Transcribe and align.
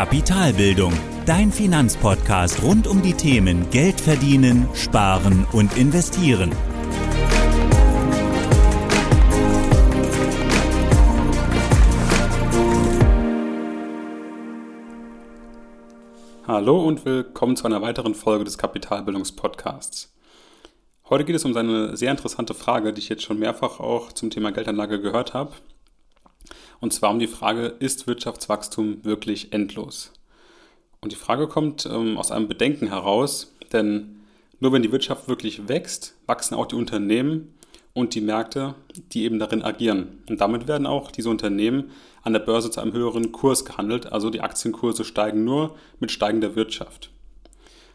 Kapitalbildung, 0.00 0.94
dein 1.26 1.52
Finanzpodcast 1.52 2.62
rund 2.62 2.86
um 2.86 3.02
die 3.02 3.12
Themen 3.12 3.68
Geld 3.68 4.00
verdienen, 4.00 4.66
sparen 4.72 5.46
und 5.52 5.76
investieren. 5.76 6.52
Hallo 16.46 16.82
und 16.82 17.04
willkommen 17.04 17.56
zu 17.56 17.66
einer 17.66 17.82
weiteren 17.82 18.14
Folge 18.14 18.44
des 18.44 18.56
Kapitalbildungspodcasts. 18.56 20.14
Heute 21.10 21.26
geht 21.26 21.36
es 21.36 21.44
um 21.44 21.54
eine 21.54 21.94
sehr 21.98 22.10
interessante 22.10 22.54
Frage, 22.54 22.94
die 22.94 23.00
ich 23.00 23.10
jetzt 23.10 23.24
schon 23.24 23.38
mehrfach 23.38 23.80
auch 23.80 24.14
zum 24.14 24.30
Thema 24.30 24.50
Geldanlage 24.50 24.98
gehört 25.02 25.34
habe. 25.34 25.52
Und 26.80 26.92
zwar 26.92 27.10
um 27.10 27.18
die 27.18 27.26
Frage, 27.26 27.66
ist 27.78 28.06
Wirtschaftswachstum 28.06 29.04
wirklich 29.04 29.52
endlos? 29.52 30.12
Und 31.00 31.12
die 31.12 31.16
Frage 31.16 31.46
kommt 31.48 31.86
ähm, 31.86 32.16
aus 32.18 32.30
einem 32.30 32.48
Bedenken 32.48 32.88
heraus, 32.88 33.54
denn 33.72 34.20
nur 34.58 34.72
wenn 34.72 34.82
die 34.82 34.92
Wirtschaft 34.92 35.28
wirklich 35.28 35.68
wächst, 35.68 36.14
wachsen 36.26 36.54
auch 36.54 36.66
die 36.66 36.74
Unternehmen 36.74 37.54
und 37.94 38.14
die 38.14 38.20
Märkte, 38.20 38.74
die 39.12 39.24
eben 39.24 39.38
darin 39.38 39.62
agieren. 39.62 40.22
Und 40.28 40.40
damit 40.40 40.68
werden 40.68 40.86
auch 40.86 41.10
diese 41.10 41.30
Unternehmen 41.30 41.90
an 42.22 42.32
der 42.32 42.40
Börse 42.40 42.70
zu 42.70 42.80
einem 42.80 42.92
höheren 42.92 43.32
Kurs 43.32 43.64
gehandelt, 43.64 44.12
also 44.12 44.30
die 44.30 44.42
Aktienkurse 44.42 45.04
steigen 45.04 45.44
nur 45.44 45.76
mit 45.98 46.10
steigender 46.10 46.54
Wirtschaft. 46.54 47.10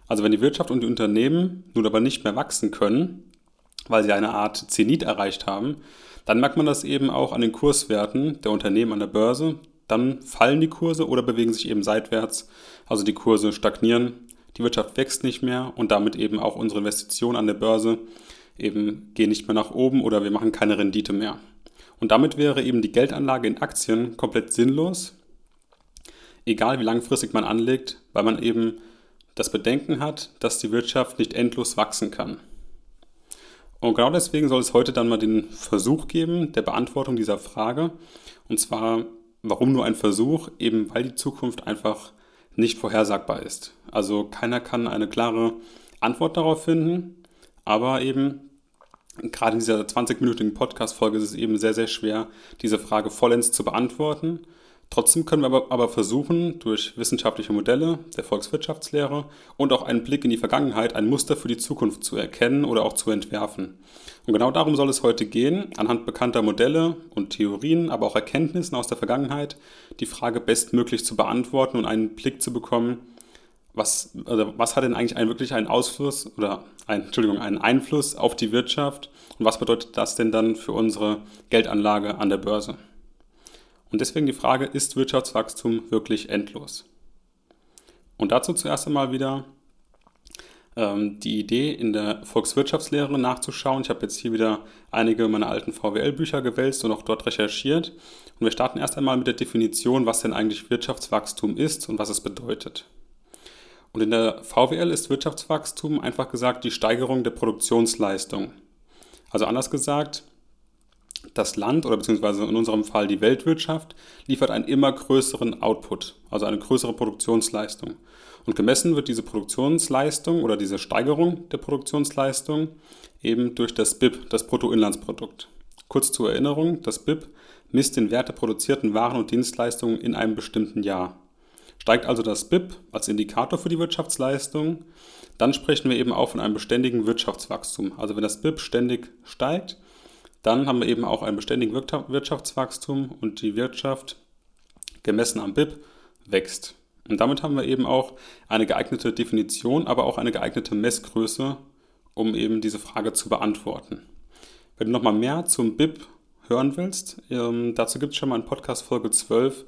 Also 0.07 0.23
wenn 0.23 0.31
die 0.31 0.41
Wirtschaft 0.41 0.71
und 0.71 0.81
die 0.81 0.87
Unternehmen 0.87 1.63
nun 1.73 1.85
aber 1.85 1.99
nicht 1.99 2.23
mehr 2.23 2.35
wachsen 2.35 2.71
können, 2.71 3.31
weil 3.87 4.03
sie 4.03 4.11
eine 4.11 4.33
Art 4.33 4.57
Zenit 4.57 5.03
erreicht 5.03 5.45
haben, 5.45 5.77
dann 6.25 6.39
merkt 6.39 6.57
man 6.57 6.65
das 6.65 6.83
eben 6.83 7.09
auch 7.09 7.31
an 7.31 7.41
den 7.41 7.51
Kurswerten 7.51 8.41
der 8.41 8.51
Unternehmen 8.51 8.93
an 8.93 8.99
der 8.99 9.07
Börse. 9.07 9.59
Dann 9.87 10.23
fallen 10.23 10.59
die 10.59 10.67
Kurse 10.67 11.07
oder 11.07 11.21
bewegen 11.21 11.53
sich 11.53 11.69
eben 11.69 11.83
seitwärts. 11.83 12.49
Also 12.87 13.03
die 13.03 13.13
Kurse 13.13 13.53
stagnieren, 13.53 14.13
die 14.57 14.63
Wirtschaft 14.63 14.97
wächst 14.97 15.23
nicht 15.23 15.43
mehr 15.43 15.73
und 15.75 15.91
damit 15.91 16.15
eben 16.15 16.39
auch 16.39 16.55
unsere 16.55 16.79
Investitionen 16.79 17.37
an 17.37 17.47
der 17.47 17.53
Börse 17.53 17.99
eben 18.57 19.11
gehen 19.13 19.29
nicht 19.29 19.47
mehr 19.47 19.53
nach 19.53 19.71
oben 19.71 20.01
oder 20.01 20.23
wir 20.23 20.31
machen 20.31 20.51
keine 20.51 20.77
Rendite 20.77 21.13
mehr. 21.13 21.39
Und 21.99 22.11
damit 22.11 22.37
wäre 22.37 22.63
eben 22.63 22.81
die 22.81 22.91
Geldanlage 22.91 23.47
in 23.47 23.61
Aktien 23.61 24.17
komplett 24.17 24.53
sinnlos, 24.53 25.15
egal 26.45 26.79
wie 26.79 26.83
langfristig 26.83 27.33
man 27.33 27.43
anlegt, 27.43 28.01
weil 28.13 28.23
man 28.23 28.41
eben 28.41 28.79
das 29.35 29.51
Bedenken 29.51 29.99
hat, 29.99 30.31
dass 30.39 30.59
die 30.59 30.71
Wirtschaft 30.71 31.19
nicht 31.19 31.33
endlos 31.33 31.77
wachsen 31.77 32.11
kann. 32.11 32.37
Und 33.85 33.93
genau 33.93 34.09
deswegen 34.09 34.49
soll 34.49 34.61
es 34.61 34.73
heute 34.73 34.93
dann 34.93 35.07
mal 35.07 35.17
den 35.17 35.49
Versuch 35.49 36.07
geben 36.07 36.51
der 36.53 36.63
Beantwortung 36.63 37.15
dieser 37.15 37.37
Frage. 37.37 37.91
Und 38.49 38.59
zwar, 38.59 39.05
warum 39.43 39.73
nur 39.73 39.85
ein 39.85 39.93
Versuch? 39.93 40.49
Eben 40.57 40.93
weil 40.93 41.03
die 41.03 41.15
Zukunft 41.15 41.67
einfach 41.67 42.11
nicht 42.55 42.79
vorhersagbar 42.79 43.43
ist. 43.43 43.73
Also 43.91 44.23
keiner 44.23 44.59
kann 44.59 44.87
eine 44.87 45.07
klare 45.07 45.53
Antwort 45.99 46.35
darauf 46.35 46.63
finden, 46.63 47.23
aber 47.63 48.01
eben 48.01 48.49
gerade 49.21 49.53
in 49.53 49.59
dieser 49.59 49.81
20-minütigen 49.81 50.53
Podcast-Folge 50.55 51.17
ist 51.17 51.23
es 51.23 51.35
eben 51.35 51.57
sehr, 51.57 51.73
sehr 51.73 51.87
schwer, 51.87 52.27
diese 52.61 52.79
Frage 52.79 53.11
vollends 53.11 53.51
zu 53.51 53.63
beantworten. 53.63 54.47
Trotzdem 54.89 55.25
können 55.25 55.41
wir 55.41 55.71
aber, 55.71 55.89
versuchen, 55.89 56.59
durch 56.59 56.97
wissenschaftliche 56.97 57.51
Modelle 57.51 57.99
der 58.15 58.23
Volkswirtschaftslehre 58.23 59.25
und 59.57 59.73
auch 59.73 59.83
einen 59.83 60.03
Blick 60.03 60.23
in 60.23 60.29
die 60.29 60.37
Vergangenheit 60.37 60.95
ein 60.95 61.09
Muster 61.09 61.35
für 61.35 61.47
die 61.47 61.57
Zukunft 61.57 62.03
zu 62.03 62.15
erkennen 62.15 62.63
oder 62.63 62.83
auch 62.83 62.93
zu 62.93 63.11
entwerfen. 63.11 63.79
Und 64.25 64.33
genau 64.33 64.51
darum 64.51 64.75
soll 64.75 64.89
es 64.89 65.03
heute 65.03 65.25
gehen, 65.25 65.69
anhand 65.77 66.05
bekannter 66.05 66.41
Modelle 66.41 66.97
und 67.13 67.31
Theorien, 67.31 67.89
aber 67.89 68.05
auch 68.05 68.15
Erkenntnissen 68.15 68.75
aus 68.75 68.87
der 68.87 68.97
Vergangenheit, 68.97 69.57
die 69.99 70.05
Frage 70.05 70.39
bestmöglich 70.39 71.05
zu 71.05 71.15
beantworten 71.15 71.77
und 71.77 71.85
einen 71.85 72.15
Blick 72.15 72.41
zu 72.41 72.53
bekommen, 72.53 72.99
was, 73.73 74.15
also 74.25 74.53
was 74.57 74.75
hat 74.75 74.85
denn 74.85 74.93
eigentlich 74.93 75.17
einen, 75.17 75.27
wirklich 75.27 75.53
einen 75.53 75.67
Ausfluss 75.67 76.31
oder 76.37 76.63
ein, 76.87 77.03
Entschuldigung, 77.03 77.39
einen 77.39 77.57
Einfluss 77.57 78.15
auf 78.15 78.35
die 78.35 78.51
Wirtschaft 78.51 79.09
und 79.37 79.45
was 79.45 79.59
bedeutet 79.59 79.97
das 79.97 80.15
denn 80.15 80.31
dann 80.31 80.55
für 80.55 80.71
unsere 80.71 81.17
Geldanlage 81.49 82.17
an 82.17 82.29
der 82.29 82.37
Börse? 82.37 82.77
Und 83.91 84.01
deswegen 84.01 84.25
die 84.25 84.33
Frage, 84.33 84.65
ist 84.65 84.95
Wirtschaftswachstum 84.95 85.91
wirklich 85.91 86.29
endlos? 86.29 86.85
Und 88.17 88.31
dazu 88.31 88.53
zuerst 88.53 88.87
einmal 88.87 89.11
wieder 89.11 89.45
ähm, 90.75 91.19
die 91.19 91.39
Idee, 91.39 91.71
in 91.71 91.93
der 91.93 92.25
Volkswirtschaftslehre 92.25 93.17
nachzuschauen. 93.17 93.81
Ich 93.81 93.89
habe 93.89 94.01
jetzt 94.01 94.17
hier 94.17 94.33
wieder 94.33 94.65
einige 94.91 95.27
meiner 95.27 95.49
alten 95.49 95.71
VWL-Bücher 95.71 96.41
gewälzt 96.41 96.83
und 96.83 96.91
auch 96.91 97.01
dort 97.01 97.25
recherchiert. 97.25 97.93
Und 98.39 98.45
wir 98.45 98.51
starten 98.51 98.79
erst 98.79 98.97
einmal 98.97 99.17
mit 99.17 99.27
der 99.27 99.33
Definition, 99.35 100.05
was 100.05 100.21
denn 100.21 100.33
eigentlich 100.33 100.69
Wirtschaftswachstum 100.69 101.57
ist 101.57 101.87
und 101.87 101.99
was 101.99 102.09
es 102.09 102.21
bedeutet. 102.21 102.85
Und 103.93 104.01
in 104.01 104.11
der 104.11 104.43
VWL 104.43 104.91
ist 104.91 105.09
Wirtschaftswachstum 105.09 106.01
einfach 106.01 106.29
gesagt 106.29 106.65
die 106.65 106.71
Steigerung 106.71 107.23
der 107.23 107.31
Produktionsleistung. 107.31 108.51
Also 109.29 109.45
anders 109.45 109.71
gesagt, 109.71 110.23
das 111.33 111.55
Land 111.55 111.85
oder 111.85 111.97
beziehungsweise 111.97 112.43
in 112.43 112.55
unserem 112.55 112.83
Fall 112.83 113.07
die 113.07 113.21
Weltwirtschaft 113.21 113.95
liefert 114.27 114.51
einen 114.51 114.65
immer 114.65 114.91
größeren 114.91 115.61
Output, 115.61 116.15
also 116.29 116.45
eine 116.45 116.59
größere 116.59 116.93
Produktionsleistung. 116.93 117.95
Und 118.45 118.55
gemessen 118.55 118.95
wird 118.95 119.07
diese 119.07 119.23
Produktionsleistung 119.23 120.43
oder 120.43 120.55
diese 120.55 120.77
Steigerung 120.77 121.49
der 121.49 121.57
Produktionsleistung 121.57 122.69
eben 123.23 123.55
durch 123.55 123.73
das 123.73 123.97
BIP, 123.97 124.29
das 124.29 124.45
Bruttoinlandsprodukt. 124.45 125.49
Kurz 125.87 126.11
zur 126.11 126.31
Erinnerung, 126.31 126.81
das 126.81 126.99
BIP 126.99 127.27
misst 127.71 127.97
den 127.97 128.11
Wert 128.11 128.27
der 128.27 128.33
produzierten 128.33 128.93
Waren 128.93 129.17
und 129.17 129.31
Dienstleistungen 129.31 129.99
in 129.99 130.15
einem 130.15 130.35
bestimmten 130.35 130.83
Jahr. 130.83 131.19
Steigt 131.79 132.05
also 132.05 132.23
das 132.23 132.49
BIP 132.49 132.75
als 132.91 133.07
Indikator 133.07 133.59
für 133.59 133.69
die 133.69 133.79
Wirtschaftsleistung, 133.79 134.85
dann 135.37 135.53
sprechen 135.53 135.89
wir 135.89 135.97
eben 135.97 136.13
auch 136.13 136.29
von 136.29 136.39
einem 136.39 136.53
beständigen 136.53 137.05
Wirtschaftswachstum. 137.05 137.93
Also 137.97 138.15
wenn 138.15 138.23
das 138.23 138.41
BIP 138.41 138.59
ständig 138.59 139.11
steigt, 139.23 139.77
dann 140.45 140.67
haben 140.67 140.79
wir 140.79 140.87
eben 140.87 141.05
auch 141.05 141.23
einen 141.23 141.37
beständigen 141.37 141.73
Wirtschaftswachstum 141.73 143.15
und 143.19 143.41
die 143.41 143.55
Wirtschaft, 143.55 144.17
gemessen 145.01 145.39
am 145.39 145.55
BIP, 145.55 145.83
wächst. 146.27 146.75
Und 147.09 147.19
damit 147.19 147.41
haben 147.41 147.55
wir 147.55 147.63
eben 147.63 147.87
auch 147.87 148.13
eine 148.47 148.67
geeignete 148.67 149.11
Definition, 149.11 149.87
aber 149.87 150.03
auch 150.03 150.19
eine 150.19 150.31
geeignete 150.31 150.75
Messgröße, 150.75 151.57
um 152.13 152.35
eben 152.35 152.61
diese 152.61 152.77
Frage 152.77 153.13
zu 153.13 153.27
beantworten. 153.27 154.03
Wenn 154.77 154.87
du 154.87 154.93
nochmal 154.93 155.13
mehr 155.13 155.45
zum 155.45 155.77
BIP 155.77 156.05
hören 156.47 156.77
willst, 156.77 157.21
ähm, 157.31 157.73
dazu 157.73 157.97
gibt 157.97 158.13
es 158.13 158.19
schon 158.19 158.29
mal 158.29 158.35
in 158.35 158.45
Podcast 158.45 158.83
Folge 158.83 159.09
12 159.09 159.65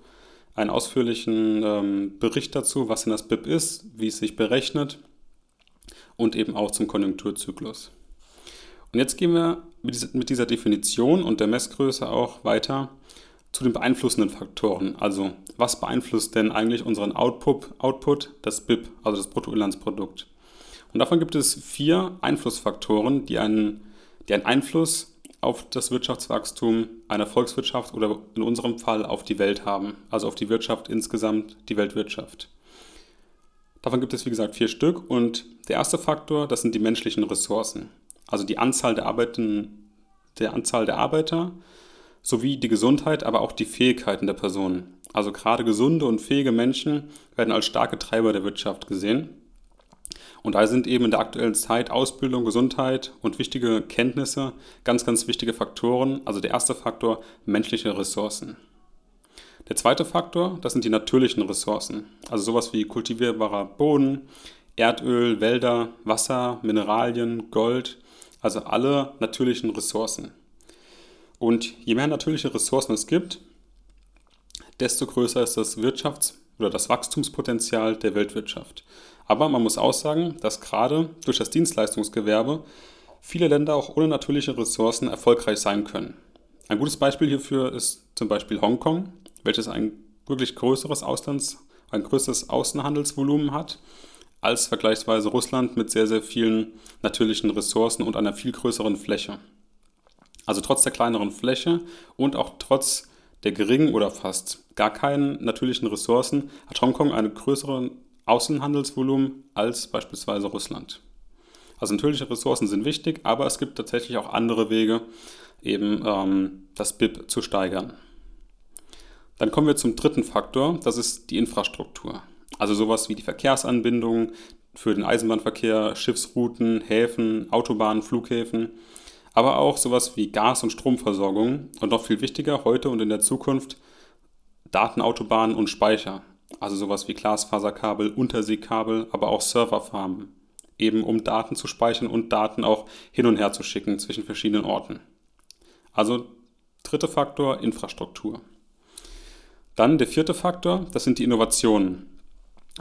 einen 0.53 0.69
ausführlichen 0.69 1.63
ähm, 1.63 2.19
Bericht 2.19 2.55
dazu, 2.55 2.87
was 2.87 3.03
denn 3.03 3.11
das 3.11 3.27
BIP 3.27 3.47
ist, 3.47 3.85
wie 3.95 4.07
es 4.07 4.17
sich 4.17 4.35
berechnet 4.35 4.99
und 6.17 6.35
eben 6.35 6.55
auch 6.55 6.69
zum 6.69 6.85
Konjunkturzyklus. 6.85 7.91
Und 8.93 8.99
jetzt 8.99 9.17
gehen 9.17 9.33
wir 9.33 9.66
mit 9.81 10.29
dieser 10.29 10.45
Definition 10.45 11.23
und 11.23 11.39
der 11.39 11.47
Messgröße 11.47 12.07
auch 12.09 12.43
weiter 12.43 12.89
zu 13.51 13.63
den 13.63 13.73
beeinflussenden 13.73 14.29
Faktoren. 14.29 14.95
Also 14.97 15.31
was 15.57 15.79
beeinflusst 15.79 16.35
denn 16.35 16.51
eigentlich 16.51 16.85
unseren 16.85 17.13
Output, 17.13 17.71
Output 17.79 18.33
das 18.41 18.61
BIP, 18.61 18.89
also 19.03 19.17
das 19.17 19.29
Bruttoinlandsprodukt? 19.29 20.27
Und 20.93 20.99
davon 20.99 21.19
gibt 21.19 21.35
es 21.35 21.55
vier 21.55 22.17
Einflussfaktoren, 22.21 23.25
die 23.25 23.39
einen, 23.39 23.81
die 24.27 24.33
einen 24.33 24.45
Einfluss 24.45 25.13
auf 25.41 25.69
das 25.69 25.91
Wirtschaftswachstum 25.91 26.87
einer 27.07 27.27
Volkswirtschaft 27.27 27.93
oder 27.93 28.19
in 28.35 28.43
unserem 28.43 28.79
Fall 28.79 29.05
auf 29.05 29.23
die 29.23 29.39
Welt 29.39 29.65
haben, 29.65 29.95
also 30.09 30.27
auf 30.27 30.35
die 30.35 30.49
Wirtschaft 30.49 30.89
insgesamt, 30.89 31.55
die 31.69 31.77
Weltwirtschaft. 31.77 32.49
Davon 33.81 34.01
gibt 34.01 34.13
es 34.13 34.25
wie 34.25 34.31
gesagt 34.31 34.55
vier 34.55 34.67
Stück 34.67 35.09
und 35.09 35.45
der 35.67 35.77
erste 35.77 35.97
Faktor, 35.97 36.47
das 36.47 36.61
sind 36.61 36.73
die 36.73 36.79
menschlichen 36.79 37.23
Ressourcen 37.23 37.89
also 38.27 38.43
die 38.43 38.57
Anzahl 38.57 38.95
der, 38.95 39.05
Arbeiten, 39.05 39.89
der 40.39 40.53
Anzahl 40.53 40.85
der 40.85 40.97
Arbeiter 40.97 41.53
sowie 42.21 42.57
die 42.57 42.67
Gesundheit, 42.67 43.23
aber 43.23 43.41
auch 43.41 43.53
die 43.53 43.65
Fähigkeiten 43.65 44.27
der 44.27 44.33
Personen. 44.33 44.97
Also 45.13 45.31
gerade 45.31 45.63
gesunde 45.63 46.05
und 46.05 46.19
fähige 46.19 46.51
Menschen 46.51 47.09
werden 47.35 47.53
als 47.53 47.65
starke 47.65 47.97
Treiber 47.97 48.33
der 48.33 48.43
Wirtschaft 48.43 48.87
gesehen. 48.87 49.29
Und 50.43 50.55
da 50.55 50.67
sind 50.67 50.87
eben 50.87 51.05
in 51.05 51.11
der 51.11 51.19
aktuellen 51.19 51.55
Zeit 51.55 51.89
Ausbildung, 51.89 52.45
Gesundheit 52.45 53.13
und 53.21 53.39
wichtige 53.39 53.81
Kenntnisse 53.81 54.53
ganz, 54.83 55.05
ganz 55.05 55.27
wichtige 55.27 55.53
Faktoren. 55.53 56.21
Also 56.25 56.39
der 56.39 56.51
erste 56.51 56.75
Faktor, 56.75 57.21
menschliche 57.45 57.97
Ressourcen. 57.97 58.57
Der 59.69 59.75
zweite 59.75 60.05
Faktor, 60.05 60.59
das 60.61 60.73
sind 60.73 60.85
die 60.85 60.89
natürlichen 60.89 61.43
Ressourcen. 61.43 62.05
Also 62.29 62.43
sowas 62.43 62.71
wie 62.71 62.83
kultivierbarer 62.85 63.65
Boden, 63.65 64.29
Erdöl, 64.75 65.41
Wälder, 65.41 65.89
Wasser, 66.03 66.59
Mineralien, 66.61 67.51
Gold 67.51 67.97
also 68.41 68.59
alle 68.61 69.13
natürlichen 69.19 69.69
Ressourcen. 69.71 70.31
Und 71.39 71.73
je 71.85 71.95
mehr 71.95 72.07
natürliche 72.07 72.53
Ressourcen 72.53 72.93
es 72.93 73.07
gibt, 73.07 73.39
desto 74.79 75.05
größer 75.05 75.43
ist 75.43 75.57
das 75.57 75.77
Wirtschafts- 75.77 76.33
oder 76.59 76.69
das 76.69 76.89
Wachstumspotenzial 76.89 77.95
der 77.95 78.15
Weltwirtschaft. 78.15 78.83
Aber 79.25 79.49
man 79.49 79.61
muss 79.61 79.77
auch 79.77 79.93
sagen, 79.93 80.37
dass 80.41 80.61
gerade 80.61 81.09
durch 81.25 81.37
das 81.37 81.49
Dienstleistungsgewerbe 81.49 82.63
viele 83.21 83.47
Länder 83.47 83.75
auch 83.75 83.95
ohne 83.95 84.07
natürliche 84.07 84.57
Ressourcen 84.57 85.07
erfolgreich 85.07 85.59
sein 85.59 85.83
können. 85.83 86.15
Ein 86.69 86.79
gutes 86.79 86.97
Beispiel 86.97 87.27
hierfür 87.27 87.73
ist 87.73 88.05
zum 88.15 88.27
Beispiel 88.27 88.61
Hongkong, 88.61 89.13
welches 89.43 89.67
ein 89.67 89.91
wirklich 90.25 90.55
größeres 90.55 91.03
Auslands- 91.03 91.57
ein 91.89 92.03
größeres 92.03 92.49
Außenhandelsvolumen 92.49 93.51
hat 93.51 93.79
als 94.47 94.67
vergleichsweise 94.67 95.27
Russland 95.27 95.75
mit 95.75 95.91
sehr, 95.91 96.07
sehr 96.07 96.21
vielen 96.21 96.71
natürlichen 97.01 97.49
Ressourcen 97.49 98.03
und 98.03 98.15
einer 98.15 98.31
viel 98.31 98.53
größeren 98.53 98.95
Fläche. 98.95 99.39
Also 100.45 100.61
trotz 100.61 100.83
der 100.83 100.93
kleineren 100.93 101.31
Fläche 101.31 101.81
und 102.15 102.37
auch 102.37 102.53
trotz 102.57 103.09
der 103.43 103.51
geringen 103.51 103.93
oder 103.93 104.09
fast 104.09 104.63
gar 104.75 104.93
keinen 104.93 105.43
natürlichen 105.43 105.89
Ressourcen 105.89 106.49
hat 106.67 106.79
Hongkong 106.79 107.11
einen 107.11 107.33
größeren 107.33 107.91
Außenhandelsvolumen 108.25 109.43
als 109.53 109.87
beispielsweise 109.87 110.47
Russland. 110.47 111.01
Also 111.77 111.95
natürliche 111.95 112.29
Ressourcen 112.29 112.69
sind 112.69 112.85
wichtig, 112.85 113.19
aber 113.23 113.47
es 113.47 113.59
gibt 113.59 113.75
tatsächlich 113.75 114.15
auch 114.15 114.31
andere 114.31 114.69
Wege, 114.69 115.01
eben 115.61 116.01
ähm, 116.05 116.69
das 116.73 116.97
BIP 116.97 117.29
zu 117.29 117.41
steigern. 117.41 117.91
Dann 119.39 119.51
kommen 119.51 119.67
wir 119.67 119.75
zum 119.75 119.97
dritten 119.97 120.23
Faktor, 120.23 120.79
das 120.81 120.95
ist 120.95 121.31
die 121.31 121.37
Infrastruktur. 121.37 122.23
Also 122.57 122.73
sowas 122.73 123.09
wie 123.09 123.15
die 123.15 123.23
Verkehrsanbindung 123.23 124.31
für 124.75 124.93
den 124.93 125.03
Eisenbahnverkehr, 125.03 125.95
Schiffsrouten, 125.95 126.81
Häfen, 126.81 127.51
Autobahnen, 127.51 128.03
Flughäfen, 128.03 128.71
aber 129.33 129.57
auch 129.57 129.77
sowas 129.77 130.17
wie 130.17 130.31
Gas- 130.31 130.63
und 130.63 130.71
Stromversorgung 130.71 131.69
und 131.79 131.89
noch 131.89 132.05
viel 132.05 132.21
wichtiger 132.21 132.63
heute 132.63 132.89
und 132.89 132.99
in 133.01 133.09
der 133.09 133.19
Zukunft 133.19 133.77
Datenautobahnen 134.71 135.55
und 135.55 135.69
Speicher. 135.69 136.23
Also 136.59 136.75
sowas 136.75 137.07
wie 137.07 137.13
Glasfaserkabel, 137.13 138.11
Unterseekabel, 138.11 139.07
aber 139.11 139.29
auch 139.29 139.41
Serverfarmen. 139.41 140.33
Eben 140.77 141.03
um 141.03 141.23
Daten 141.23 141.55
zu 141.55 141.67
speichern 141.67 142.07
und 142.07 142.31
Daten 142.31 142.63
auch 142.63 142.85
hin 143.11 143.25
und 143.25 143.37
her 143.37 143.51
zu 143.51 143.63
schicken 143.63 143.99
zwischen 143.99 144.23
verschiedenen 144.23 144.65
Orten. 144.65 144.99
Also 145.91 146.27
dritter 146.83 147.07
Faktor, 147.07 147.61
Infrastruktur. 147.61 148.41
Dann 149.75 149.97
der 149.97 150.07
vierte 150.07 150.33
Faktor, 150.33 150.85
das 150.91 151.03
sind 151.03 151.19
die 151.19 151.23
Innovationen. 151.23 152.16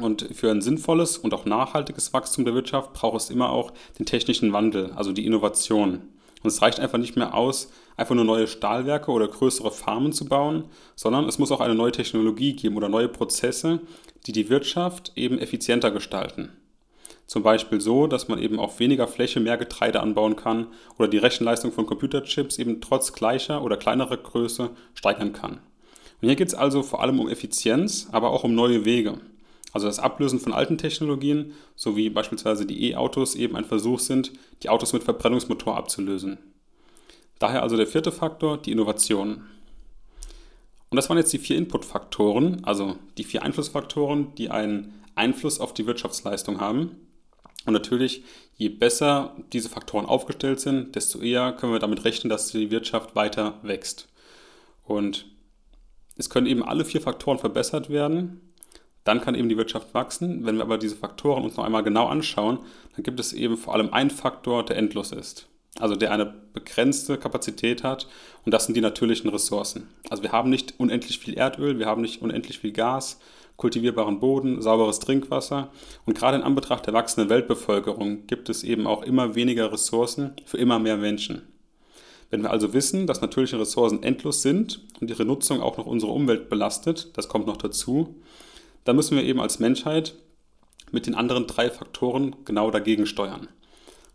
Und 0.00 0.28
für 0.32 0.50
ein 0.50 0.60
sinnvolles 0.60 1.16
und 1.16 1.32
auch 1.32 1.46
nachhaltiges 1.46 2.12
Wachstum 2.12 2.44
der 2.44 2.54
Wirtschaft 2.54 2.92
braucht 2.92 3.20
es 3.20 3.30
immer 3.30 3.50
auch 3.50 3.72
den 3.98 4.06
technischen 4.06 4.52
Wandel, 4.52 4.92
also 4.92 5.12
die 5.12 5.24
Innovation. 5.24 6.02
Und 6.42 6.48
es 6.48 6.60
reicht 6.60 6.80
einfach 6.80 6.98
nicht 6.98 7.16
mehr 7.16 7.34
aus, 7.34 7.72
einfach 7.96 8.14
nur 8.14 8.24
neue 8.24 8.46
Stahlwerke 8.46 9.10
oder 9.10 9.26
größere 9.26 9.70
Farmen 9.70 10.12
zu 10.12 10.26
bauen, 10.26 10.66
sondern 10.94 11.26
es 11.28 11.38
muss 11.38 11.50
auch 11.50 11.60
eine 11.60 11.74
neue 11.74 11.92
Technologie 11.92 12.54
geben 12.54 12.76
oder 12.76 12.88
neue 12.88 13.08
Prozesse, 13.08 13.80
die 14.26 14.32
die 14.32 14.50
Wirtschaft 14.50 15.12
eben 15.16 15.38
effizienter 15.38 15.90
gestalten. 15.90 16.50
Zum 17.26 17.42
Beispiel 17.42 17.80
so, 17.80 18.06
dass 18.06 18.28
man 18.28 18.38
eben 18.38 18.60
auf 18.60 18.78
weniger 18.78 19.08
Fläche 19.08 19.40
mehr 19.40 19.56
Getreide 19.56 20.00
anbauen 20.00 20.36
kann 20.36 20.68
oder 20.98 21.08
die 21.08 21.18
Rechenleistung 21.18 21.72
von 21.72 21.86
Computerchips 21.86 22.58
eben 22.58 22.80
trotz 22.80 23.12
gleicher 23.12 23.64
oder 23.64 23.76
kleinerer 23.76 24.16
Größe 24.16 24.70
steigern 24.94 25.32
kann. 25.32 25.54
Und 26.20 26.28
hier 26.28 26.36
geht 26.36 26.48
es 26.48 26.54
also 26.54 26.82
vor 26.82 27.02
allem 27.02 27.18
um 27.18 27.28
Effizienz, 27.28 28.08
aber 28.12 28.30
auch 28.30 28.44
um 28.44 28.54
neue 28.54 28.84
Wege. 28.84 29.18
Also 29.72 29.86
das 29.86 29.98
Ablösen 29.98 30.40
von 30.40 30.52
alten 30.52 30.78
Technologien, 30.78 31.52
so 31.74 31.96
wie 31.96 32.08
beispielsweise 32.08 32.66
die 32.66 32.90
E-Autos 32.90 33.34
eben 33.34 33.56
ein 33.56 33.64
Versuch 33.64 34.00
sind, 34.00 34.32
die 34.62 34.68
Autos 34.68 34.92
mit 34.92 35.04
Verbrennungsmotor 35.04 35.76
abzulösen. 35.76 36.38
Daher 37.38 37.62
also 37.62 37.76
der 37.76 37.86
vierte 37.86 38.12
Faktor, 38.12 38.56
die 38.56 38.72
Innovation. 38.72 39.42
Und 40.88 40.96
das 40.96 41.08
waren 41.08 41.18
jetzt 41.18 41.32
die 41.32 41.38
vier 41.38 41.56
Inputfaktoren, 41.56 42.64
also 42.64 42.96
die 43.18 43.24
vier 43.24 43.42
Einflussfaktoren, 43.42 44.34
die 44.36 44.50
einen 44.50 44.94
Einfluss 45.14 45.60
auf 45.60 45.74
die 45.74 45.86
Wirtschaftsleistung 45.86 46.60
haben. 46.60 46.92
Und 47.66 47.72
natürlich, 47.72 48.22
je 48.56 48.68
besser 48.68 49.34
diese 49.52 49.68
Faktoren 49.68 50.06
aufgestellt 50.06 50.60
sind, 50.60 50.94
desto 50.94 51.20
eher 51.20 51.52
können 51.52 51.72
wir 51.72 51.80
damit 51.80 52.04
rechnen, 52.04 52.30
dass 52.30 52.48
die 52.48 52.70
Wirtschaft 52.70 53.16
weiter 53.16 53.58
wächst. 53.62 54.08
Und 54.84 55.26
es 56.16 56.30
können 56.30 56.46
eben 56.46 56.62
alle 56.62 56.84
vier 56.84 57.00
Faktoren 57.00 57.38
verbessert 57.38 57.90
werden. 57.90 58.40
Dann 59.06 59.20
kann 59.20 59.36
eben 59.36 59.48
die 59.48 59.56
Wirtschaft 59.56 59.94
wachsen. 59.94 60.44
Wenn 60.44 60.56
wir 60.56 60.64
aber 60.64 60.78
diese 60.78 60.96
Faktoren 60.96 61.44
uns 61.44 61.56
noch 61.56 61.64
einmal 61.64 61.84
genau 61.84 62.08
anschauen, 62.08 62.58
dann 62.94 63.04
gibt 63.04 63.20
es 63.20 63.32
eben 63.32 63.56
vor 63.56 63.72
allem 63.72 63.92
einen 63.92 64.10
Faktor, 64.10 64.64
der 64.64 64.76
endlos 64.76 65.12
ist. 65.12 65.46
Also 65.78 65.94
der 65.94 66.10
eine 66.10 66.34
begrenzte 66.52 67.16
Kapazität 67.16 67.84
hat 67.84 68.08
und 68.44 68.52
das 68.52 68.66
sind 68.66 68.74
die 68.74 68.80
natürlichen 68.80 69.30
Ressourcen. 69.30 69.86
Also 70.10 70.24
wir 70.24 70.32
haben 70.32 70.50
nicht 70.50 70.74
unendlich 70.78 71.20
viel 71.20 71.34
Erdöl, 71.34 71.78
wir 71.78 71.86
haben 71.86 72.02
nicht 72.02 72.20
unendlich 72.20 72.58
viel 72.58 72.72
Gas, 72.72 73.20
kultivierbaren 73.56 74.18
Boden, 74.18 74.60
sauberes 74.60 74.98
Trinkwasser. 74.98 75.70
Und 76.04 76.18
gerade 76.18 76.38
in 76.38 76.42
Anbetracht 76.42 76.86
der 76.86 76.94
wachsenden 76.94 77.30
Weltbevölkerung 77.30 78.26
gibt 78.26 78.48
es 78.48 78.64
eben 78.64 78.88
auch 78.88 79.02
immer 79.02 79.36
weniger 79.36 79.70
Ressourcen 79.70 80.32
für 80.46 80.58
immer 80.58 80.80
mehr 80.80 80.96
Menschen. 80.96 81.42
Wenn 82.30 82.42
wir 82.42 82.50
also 82.50 82.72
wissen, 82.72 83.06
dass 83.06 83.20
natürliche 83.20 83.60
Ressourcen 83.60 84.02
endlos 84.02 84.42
sind 84.42 84.80
und 85.00 85.10
ihre 85.10 85.24
Nutzung 85.24 85.60
auch 85.60 85.76
noch 85.76 85.86
unsere 85.86 86.10
Umwelt 86.10 86.48
belastet, 86.48 87.16
das 87.16 87.28
kommt 87.28 87.46
noch 87.46 87.56
dazu, 87.56 88.16
dann 88.86 88.96
müssen 88.96 89.16
wir 89.16 89.24
eben 89.24 89.40
als 89.40 89.58
Menschheit 89.58 90.14
mit 90.92 91.06
den 91.06 91.14
anderen 91.14 91.46
drei 91.46 91.70
Faktoren 91.70 92.36
genau 92.44 92.70
dagegen 92.70 93.06
steuern. 93.06 93.48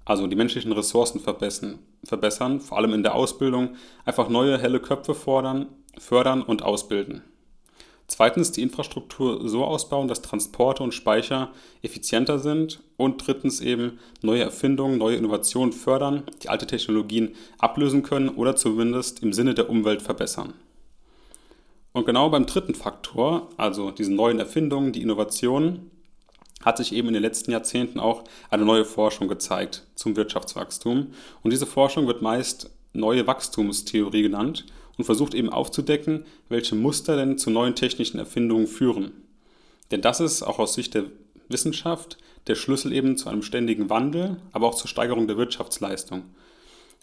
Also 0.06 0.26
die 0.28 0.36
menschlichen 0.36 0.72
Ressourcen 0.72 1.20
verbessern, 1.20 1.80
verbessern, 2.04 2.60
vor 2.60 2.78
allem 2.78 2.94
in 2.94 3.04
der 3.04 3.14
Ausbildung, 3.14 3.76
einfach 4.04 4.30
neue 4.30 4.58
helle 4.58 4.80
Köpfe 4.80 5.14
fordern, 5.14 5.68
fördern 6.00 6.42
und 6.42 6.64
ausbilden. 6.64 7.22
Zweitens 8.08 8.52
die 8.52 8.62
Infrastruktur 8.62 9.48
so 9.48 9.64
ausbauen, 9.64 10.10
dass 10.10 10.22
Transporte 10.22 10.84
und 10.84 10.94
Speicher 10.94 11.54
effizienter 11.82 12.40
sind. 12.40 12.82
Und 12.98 13.26
drittens 13.26 13.62
eben 13.62 14.00
neue 14.22 14.44
Erfindungen, 14.44 14.98
neue 14.98 15.16
Innovationen 15.16 15.72
fördern, 15.72 16.24
die 16.44 16.50
alte 16.50 16.68
Technologien 16.68 17.36
ablösen 17.58 18.04
können 18.04 18.28
oder 18.28 18.58
zumindest 18.58 19.24
im 19.24 19.32
Sinne 19.32 19.54
der 19.54 19.70
Umwelt 19.70 20.02
verbessern. 20.02 20.56
Und 21.94 22.06
genau 22.06 22.30
beim 22.30 22.46
dritten 22.46 22.76
Faktor, 22.76 23.50
also 23.58 23.92
diesen 23.92 24.16
neuen 24.16 24.40
Erfindungen, 24.40 24.94
die 24.94 25.02
Innovationen, 25.02 25.92
hat 26.64 26.78
sich 26.78 26.94
eben 26.94 27.08
in 27.10 27.16
den 27.16 27.24
letzten 27.24 27.52
Jahrzehnten 27.52 28.00
auch 28.00 28.24
eine 28.50 28.66
neue 28.66 28.86
Forschung 28.86 29.28
gezeigt 29.28 29.88
zum 29.96 30.16
Wirtschaftswachstum. 30.16 31.08
Und 31.42 31.52
diese 31.52 31.66
Forschung 31.66 32.08
wird 32.08 32.22
meist 32.22 32.70
neue 32.94 33.26
Wachstumstheorie 33.28 34.22
genannt 34.22 34.66
und 34.98 35.06
versucht 35.06 35.34
eben 35.34 35.50
aufzudecken, 35.50 36.26
welche 36.50 36.76
Muster 36.76 37.16
denn 37.16 37.38
zu 37.38 37.50
neuen 37.50 37.76
technischen 37.76 38.20
Erfindungen 38.20 38.68
führen. 38.68 39.12
Denn 39.90 40.02
das 40.02 40.20
ist 40.20 40.44
auch 40.44 40.60
aus 40.60 40.76
Sicht 40.76 40.94
der 40.94 41.06
Wissenschaft 41.50 42.18
der 42.48 42.56
Schlüssel 42.56 42.94
eben 42.94 43.18
zu 43.18 43.30
einem 43.30 43.44
ständigen 43.44 43.90
Wandel, 43.90 44.38
aber 44.52 44.68
auch 44.68 44.76
zur 44.76 44.88
Steigerung 44.88 45.28
der 45.28 45.38
Wirtschaftsleistung. 45.38 46.24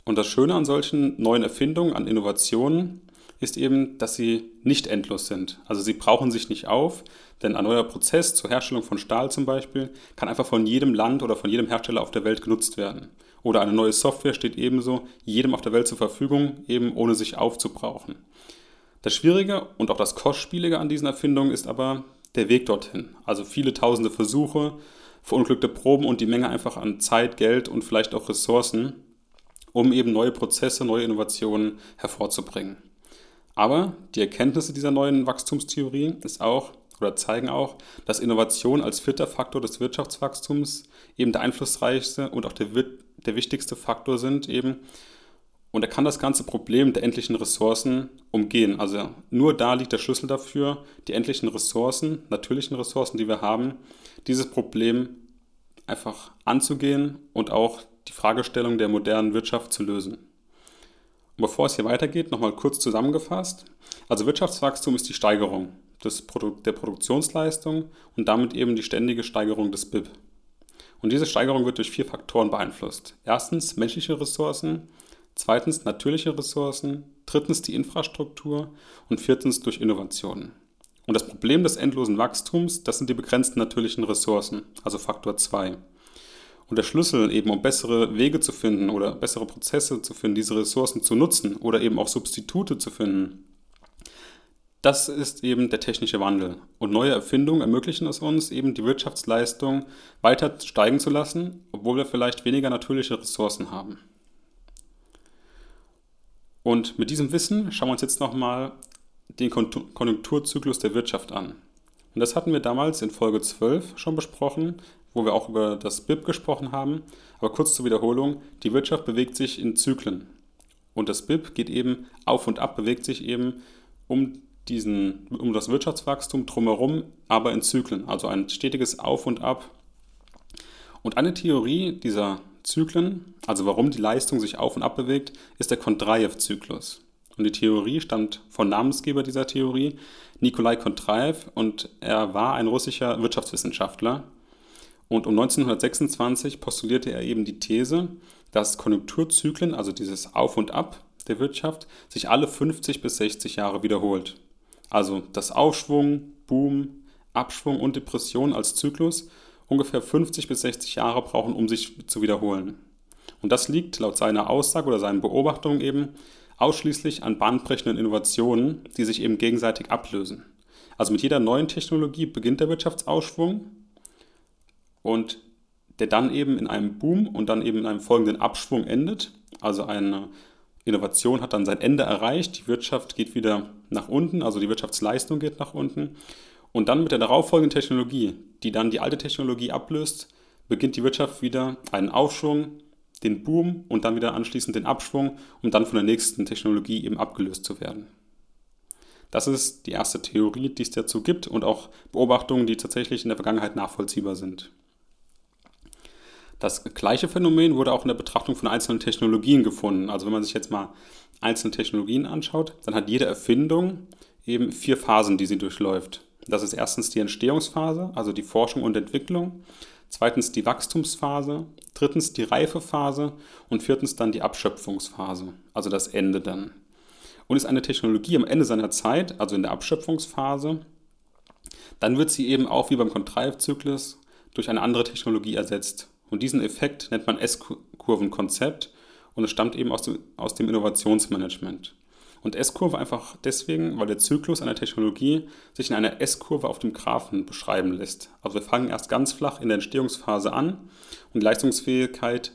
Und 0.05 0.17
das 0.17 0.26
Schöne 0.26 0.55
an 0.55 0.64
solchen 0.64 1.20
neuen 1.20 1.43
Erfindungen, 1.43 1.93
an 1.93 2.06
Innovationen, 2.06 3.02
ist 3.40 3.56
eben, 3.56 3.99
dass 3.99 4.17
sie 4.17 4.51
nicht 4.62 4.86
endlos 4.86 5.27
sind. 5.27 5.60
Also 5.67 5.82
sie 5.82 5.93
brauchen 5.93 6.31
sich 6.31 6.48
nicht 6.48 6.67
auf, 6.67 7.05
denn 7.43 7.55
ein 7.55 7.65
neuer 7.65 7.84
Prozess 7.84 8.34
zur 8.34 8.51
Herstellung 8.51 8.82
von 8.82 8.98
Stahl 8.98 9.31
zum 9.31 9.46
Beispiel 9.46 9.91
kann 10.17 10.29
einfach 10.29 10.46
von 10.46 10.67
jedem 10.67 10.94
Land 10.94 11.22
oder 11.22 11.36
von 11.36 11.51
jedem 11.51 11.69
Hersteller 11.69 12.03
auf 12.03 12.10
der 12.10 12.24
Welt 12.24 12.43
genutzt 12.43 12.77
werden. 12.77 13.10
Oder 13.43 13.60
eine 13.60 13.72
neue 13.72 13.93
Software 13.93 14.34
steht 14.34 14.56
ebenso 14.56 15.06
jedem 15.24 15.55
auf 15.55 15.60
der 15.60 15.72
Welt 15.72 15.86
zur 15.86 15.98
Verfügung, 15.98 16.65
eben 16.67 16.94
ohne 16.96 17.15
sich 17.15 17.39
aufzubrauchen. 17.39 18.17
Das 19.03 19.15
Schwierige 19.15 19.69
und 19.79 19.91
auch 19.91 19.96
das 19.96 20.17
Kostspielige 20.17 20.79
an 20.81 20.89
diesen 20.89 21.06
Erfindungen 21.06 21.53
ist 21.53 21.69
aber 21.69 22.05
der 22.34 22.48
Weg 22.48 22.67
dorthin. 22.67 23.10
Also 23.24 23.44
viele 23.44 23.72
tausende 23.72 24.10
Versuche, 24.10 24.74
verunglückte 25.22 25.69
Proben 25.69 26.05
und 26.05 26.20
die 26.20 26.27
Menge 26.27 26.48
einfach 26.48 26.77
an 26.77 26.98
Zeit, 26.98 27.36
Geld 27.36 27.69
und 27.69 27.84
vielleicht 27.84 28.15
auch 28.15 28.29
Ressourcen, 28.29 28.94
um 29.72 29.93
eben 29.93 30.12
neue 30.12 30.32
Prozesse, 30.32 30.84
neue 30.84 31.05
Innovationen 31.05 31.79
hervorzubringen. 31.96 32.79
Aber 33.58 33.94
die 34.15 34.20
Erkenntnisse 34.20 34.72
dieser 34.72 34.93
neuen 34.93 35.27
Wachstumstheorie 35.27 36.15
ist 36.22 36.41
auch 36.41 36.70
oder 37.00 37.17
zeigen 37.17 37.48
auch, 37.48 37.74
dass 38.05 38.20
Innovation 38.20 38.81
als 38.81 39.00
vierter 39.00 39.27
Faktor 39.27 39.60
des 39.60 39.81
Wirtschaftswachstums 39.81 40.84
eben 41.17 41.32
der 41.32 41.41
einflussreichste 41.41 42.31
und 42.31 42.46
auch 42.46 42.53
der, 42.53 42.69
der 43.17 43.34
wichtigste 43.34 43.74
Faktor 43.74 44.17
sind 44.17 44.48
eben. 44.48 44.77
Und 45.72 45.82
er 45.82 45.88
kann 45.88 46.05
das 46.05 46.20
ganze 46.20 46.44
Problem 46.44 46.93
der 46.93 47.03
endlichen 47.03 47.34
Ressourcen 47.34 48.10
umgehen. 48.31 48.79
Also 48.79 49.10
nur 49.31 49.56
da 49.56 49.74
liegt 49.74 49.91
der 49.91 49.98
Schlüssel 49.98 50.29
dafür, 50.29 50.84
die 51.08 51.15
endlichen 51.15 51.48
Ressourcen, 51.48 52.22
natürlichen 52.31 52.77
Ressourcen, 52.77 53.19
die 53.19 53.27
wir 53.27 53.41
haben, 53.41 53.74
dieses 54.29 54.48
Problem 54.48 55.08
einfach 55.88 56.31
anzugehen 56.44 57.19
und 57.32 57.50
auch 57.50 57.81
die 58.06 58.12
Fragestellung 58.12 58.79
der 58.79 58.86
modernen 58.86 59.34
Wirtschaft 59.34 59.72
zu 59.72 59.82
lösen. 59.82 60.28
Und 61.38 61.42
bevor 61.42 61.66
es 61.66 61.76
hier 61.76 61.84
weitergeht, 61.84 62.32
nochmal 62.32 62.52
kurz 62.52 62.80
zusammengefasst. 62.80 63.64
Also 64.08 64.26
Wirtschaftswachstum 64.26 64.96
ist 64.96 65.08
die 65.08 65.14
Steigerung 65.14 65.68
des 66.02 66.26
Produ 66.26 66.50
der 66.64 66.72
Produktionsleistung 66.72 67.90
und 68.16 68.26
damit 68.26 68.54
eben 68.54 68.74
die 68.74 68.82
ständige 68.82 69.22
Steigerung 69.22 69.70
des 69.70 69.88
BIP. 69.88 70.10
Und 71.00 71.12
diese 71.12 71.26
Steigerung 71.26 71.64
wird 71.64 71.78
durch 71.78 71.92
vier 71.92 72.06
Faktoren 72.06 72.50
beeinflusst. 72.50 73.14
Erstens 73.24 73.76
menschliche 73.76 74.20
Ressourcen, 74.20 74.88
zweitens 75.36 75.84
natürliche 75.84 76.36
Ressourcen, 76.36 77.04
drittens 77.24 77.62
die 77.62 77.76
Infrastruktur 77.76 78.74
und 79.08 79.20
viertens 79.20 79.60
durch 79.60 79.80
Innovationen. 79.80 80.50
Und 81.06 81.14
das 81.14 81.26
Problem 81.26 81.62
des 81.62 81.76
endlosen 81.76 82.18
Wachstums, 82.18 82.82
das 82.82 82.98
sind 82.98 83.08
die 83.08 83.14
begrenzten 83.14 83.60
natürlichen 83.60 84.02
Ressourcen, 84.02 84.62
also 84.82 84.98
Faktor 84.98 85.36
2. 85.36 85.76
Und 86.69 86.77
der 86.77 86.82
Schlüssel 86.82 87.32
eben, 87.32 87.51
um 87.51 87.63
bessere 87.63 88.17
Wege 88.17 88.41
zu 88.41 88.53
finden 88.53 88.91
oder 88.91 89.15
bessere 89.15 89.46
Prozesse 89.46 90.03
zu 90.03 90.13
finden, 90.15 90.34
diese 90.34 90.56
Ressourcen 90.56 91.03
zu 91.03 91.15
nutzen 91.15 91.56
oder 91.56 91.81
eben 91.81 91.98
auch 91.98 92.08
Substitute 92.08 92.77
zu 92.77 92.91
finden, 92.91 93.44
das 94.82 95.08
ist 95.08 95.43
eben 95.43 95.70
der 95.70 95.81
technische 95.81 96.20
Wandel. 96.20 96.56
Und 96.79 96.93
neue 96.93 97.10
Erfindungen 97.10 97.63
ermöglichen 97.63 98.06
es 98.06 98.20
uns, 98.20 98.51
eben 98.51 98.75
die 98.75 98.84
Wirtschaftsleistung 98.84 99.87
weiter 100.20 100.55
steigen 100.60 101.01
zu 101.01 101.10
lassen, 101.10 101.65
obwohl 101.72 101.96
wir 101.96 102.06
vielleicht 102.06 102.44
weniger 102.44 102.70
natürliche 102.70 103.19
Ressourcen 103.19 103.70
haben. 103.72 103.98
Und 106.63 106.98
mit 106.98 107.10
diesem 107.10 107.32
Wissen 107.32 107.72
schauen 107.72 107.89
wir 107.89 107.93
uns 107.93 108.03
jetzt 108.03 108.20
nochmal 108.20 108.72
den 109.41 109.51
Konjunkturzyklus 109.51 110.79
der 110.79 110.94
Wirtschaft 110.94 111.32
an. 111.32 111.55
Und 112.15 112.20
das 112.20 112.37
hatten 112.37 112.53
wir 112.53 112.60
damals 112.60 113.03
in 113.03 113.10
Folge 113.10 113.41
12 113.41 113.98
schon 113.98 114.17
besprochen, 114.17 114.82
wo 115.15 115.24
wir 115.24 115.32
auch 115.32 115.48
über 115.48 115.77
das 115.77 116.03
BIP 116.03 116.24
gesprochen 116.24 116.72
haben. 116.72 117.03
Aber 117.38 117.53
kurz 117.53 117.74
zur 117.74 117.84
Wiederholung, 117.84 118.43
die 118.62 118.72
Wirtschaft 118.72 119.05
bewegt 119.05 119.36
sich 119.36 119.58
in 119.60 119.77
Zyklen. 119.77 120.27
Und 120.94 121.08
das 121.08 121.27
BIP 121.27 121.55
geht 121.55 121.70
eben 121.70 122.06
auf 122.24 122.46
und 122.46 122.58
ab, 122.58 122.77
bewegt 122.77 123.05
sich 123.05 123.24
eben 123.24 123.62
um, 124.08 124.43
diesen, 124.69 125.29
um 125.29 125.53
das 125.53 125.69
Wirtschaftswachstum 125.69 126.46
drumherum, 126.46 127.05
aber 127.29 127.53
in 127.53 127.62
Zyklen. 127.62 128.08
Also 128.08 128.27
ein 128.27 128.48
stetiges 128.48 128.98
Auf 128.98 129.27
und 129.27 129.43
Ab. 129.43 129.70
Und 131.03 131.17
eine 131.17 131.34
Theorie 131.34 131.93
dieser 131.93 132.41
Zyklen, 132.65 133.34
also 133.46 133.65
warum 133.67 133.91
die 133.91 134.00
Leistung 134.00 134.41
sich 134.41 134.58
auf 134.58 134.77
und 134.77 134.82
ab 134.82 134.96
bewegt, 134.96 135.32
ist 135.58 135.70
der 135.70 135.79
Kondratjew-Zyklus. 135.79 137.00
Und 137.36 137.44
die 137.44 137.53
Theorie 137.53 138.00
stammt 138.00 138.43
von 138.50 138.69
Namensgeber 138.69 139.22
dieser 139.22 139.46
Theorie, 139.46 139.96
Nikolai 140.41 140.77
Kondratjew, 140.77 141.38
und 141.55 141.88
er 142.00 142.34
war 142.34 142.55
ein 142.55 142.67
russischer 142.67 143.22
Wirtschaftswissenschaftler. 143.22 144.24
Und 145.08 145.27
um 145.27 145.38
1926 145.38 146.60
postulierte 146.60 147.10
er 147.10 147.22
eben 147.22 147.44
die 147.44 147.58
These, 147.58 148.08
dass 148.50 148.79
Konjunkturzyklen, 148.79 149.74
also 149.74 149.93
dieses 149.93 150.34
Auf 150.34 150.56
und 150.56 150.70
Ab 150.70 151.03
der 151.27 151.38
Wirtschaft, 151.38 151.86
sich 152.08 152.29
alle 152.29 152.48
50 152.48 153.00
bis 153.00 153.17
60 153.17 153.56
Jahre 153.56 153.82
wiederholt. 153.82 154.36
Also 154.91 155.22
das 155.32 155.50
Aufschwung, 155.50 156.32
Boom, 156.46 157.05
Abschwung 157.32 157.81
und 157.81 157.96
Depression 157.96 158.53
als 158.53 158.74
Zyklus 158.74 159.29
ungefähr 159.67 160.00
50 160.00 160.48
bis 160.48 160.62
60 160.62 160.94
Jahre 160.94 161.22
brauchen, 161.22 161.53
um 161.53 161.69
sich 161.69 162.06
zu 162.06 162.22
wiederholen. 162.22 162.79
Und 163.43 163.53
das 163.53 163.69
liegt 163.69 163.98
laut 163.98 164.17
seiner 164.17 164.50
Aussage 164.50 164.88
oder 164.88 164.98
seinen 164.98 165.20
Beobachtungen 165.20 165.81
eben 165.81 166.15
ausschließlich 166.56 167.22
an 167.22 167.38
bahnbrechenden 167.38 167.98
Innovationen, 167.98 168.82
die 168.96 169.05
sich 169.05 169.22
eben 169.22 169.38
gegenseitig 169.38 169.91
ablösen. 169.91 170.44
Also 170.96 171.12
mit 171.12 171.22
jeder 171.22 171.38
neuen 171.38 171.69
Technologie 171.69 172.27
beginnt 172.27 172.60
der 172.60 172.69
Wirtschaftsausschwung 172.69 173.67
und 175.02 175.38
der 175.98 176.06
dann 176.06 176.32
eben 176.32 176.58
in 176.58 176.67
einem 176.67 176.98
Boom 176.98 177.26
und 177.26 177.48
dann 177.48 177.62
eben 177.62 177.78
in 177.78 177.86
einem 177.86 178.00
folgenden 178.00 178.40
Abschwung 178.40 178.84
endet. 178.84 179.32
Also 179.60 179.84
eine 179.84 180.28
Innovation 180.84 181.40
hat 181.40 181.52
dann 181.52 181.67
sein 181.67 181.81
Ende 181.81 182.05
erreicht, 182.05 182.58
die 182.58 182.69
Wirtschaft 182.69 183.17
geht 183.17 183.34
wieder 183.34 183.70
nach 183.90 184.08
unten, 184.08 184.43
also 184.43 184.60
die 184.60 184.69
Wirtschaftsleistung 184.69 185.38
geht 185.38 185.58
nach 185.58 185.74
unten. 185.74 186.17
Und 186.72 186.88
dann 186.88 187.02
mit 187.02 187.12
der 187.12 187.19
darauffolgenden 187.19 187.78
Technologie, 187.78 188.34
die 188.62 188.72
dann 188.72 188.90
die 188.90 189.00
alte 189.00 189.19
Technologie 189.19 189.72
ablöst, 189.72 190.28
beginnt 190.69 190.96
die 190.96 191.02
Wirtschaft 191.02 191.43
wieder 191.43 191.76
einen 191.93 192.10
Aufschwung, 192.10 192.81
den 193.22 193.43
Boom 193.43 193.84
und 193.88 194.05
dann 194.05 194.17
wieder 194.17 194.34
anschließend 194.34 194.76
den 194.76 194.86
Abschwung, 194.86 195.38
um 195.62 195.70
dann 195.70 195.86
von 195.86 195.96
der 195.96 196.05
nächsten 196.05 196.46
Technologie 196.46 197.05
eben 197.05 197.19
abgelöst 197.19 197.64
zu 197.64 197.81
werden. 197.81 198.06
Das 199.31 199.46
ist 199.46 199.86
die 199.86 199.93
erste 199.93 200.22
Theorie, 200.22 200.70
die 200.70 200.82
es 200.82 200.90
dazu 200.90 201.22
gibt 201.22 201.46
und 201.46 201.64
auch 201.64 201.90
Beobachtungen, 202.12 202.67
die 202.67 202.76
tatsächlich 202.76 203.24
in 203.24 203.28
der 203.28 203.36
Vergangenheit 203.36 203.76
nachvollziehbar 203.76 204.36
sind. 204.36 204.70
Das 206.58 206.82
gleiche 206.82 207.29
Phänomen 207.29 207.77
wurde 207.77 207.93
auch 207.93 208.03
in 208.03 208.08
der 208.08 208.15
Betrachtung 208.15 208.56
von 208.56 208.69
einzelnen 208.69 209.00
Technologien 209.00 209.62
gefunden. 209.62 210.10
Also 210.10 210.27
wenn 210.27 210.32
man 210.32 210.43
sich 210.43 210.55
jetzt 210.55 210.70
mal 210.70 210.93
einzelne 211.41 211.70
Technologien 211.70 212.27
anschaut, 212.27 212.72
dann 212.84 212.94
hat 212.94 213.08
jede 213.08 213.27
Erfindung 213.27 214.08
eben 214.44 214.72
vier 214.72 214.96
Phasen, 214.96 215.38
die 215.38 215.46
sie 215.46 215.58
durchläuft. 215.58 216.22
Das 216.48 216.62
ist 216.62 216.72
erstens 216.72 217.10
die 217.10 217.20
Entstehungsphase, 217.20 218.10
also 218.15 218.32
die 218.32 218.43
Forschung 218.43 218.82
und 218.82 218.96
Entwicklung, 218.96 219.62
zweitens 220.08 220.50
die 220.50 220.65
Wachstumsphase, 220.65 221.67
drittens 221.94 222.32
die 222.32 222.44
Reifephase 222.44 223.34
und 223.69 223.82
viertens 223.82 224.17
dann 224.17 224.32
die 224.32 224.43
Abschöpfungsphase, 224.43 225.53
also 225.74 225.91
das 225.91 226.08
Ende 226.08 226.41
dann. 226.41 226.72
Und 227.46 227.56
ist 227.56 227.67
eine 227.67 227.82
Technologie 227.82 228.36
am 228.36 228.44
Ende 228.44 228.65
seiner 228.65 228.91
Zeit, 228.91 229.41
also 229.41 229.55
in 229.55 229.62
der 229.62 229.70
Abschöpfungsphase, 229.70 230.81
dann 232.00 232.19
wird 232.19 232.31
sie 232.31 232.48
eben 232.48 232.67
auch 232.67 232.91
wie 232.91 232.96
beim 232.96 233.10
Kontreivzyklus 233.10 234.19
durch 234.55 234.70
eine 234.70 234.82
andere 234.82 235.05
Technologie 235.05 235.55
ersetzt. 235.55 236.08
Und 236.31 236.43
diesen 236.43 236.63
Effekt 236.63 237.11
nennt 237.11 237.27
man 237.27 237.39
S-Kurvenkonzept 237.39 238.93
und 239.35 239.44
es 239.44 239.51
stammt 239.51 239.77
eben 239.77 239.93
aus 239.93 240.03
dem, 240.03 240.19
aus 240.37 240.55
dem 240.55 240.69
Innovationsmanagement. 240.69 241.94
Und 242.43 242.55
S-Kurve 242.55 242.99
einfach 242.99 243.37
deswegen, 243.43 243.99
weil 243.99 244.06
der 244.06 244.19
Zyklus 244.19 244.63
einer 244.63 244.75
Technologie 244.75 245.49
sich 245.75 245.91
in 245.91 245.97
einer 245.97 246.20
S-Kurve 246.20 246.69
auf 246.69 246.79
dem 246.79 246.93
Graphen 246.93 247.47
beschreiben 247.47 247.93
lässt. 247.93 248.31
Also 248.43 248.55
wir 248.55 248.63
fangen 248.63 248.89
erst 248.89 249.08
ganz 249.08 249.32
flach 249.32 249.61
in 249.61 249.69
der 249.69 249.77
Entstehungsphase 249.77 250.53
an 250.53 250.89
und 251.32 251.41
die 251.41 251.44
Leistungsfähigkeit 251.44 252.53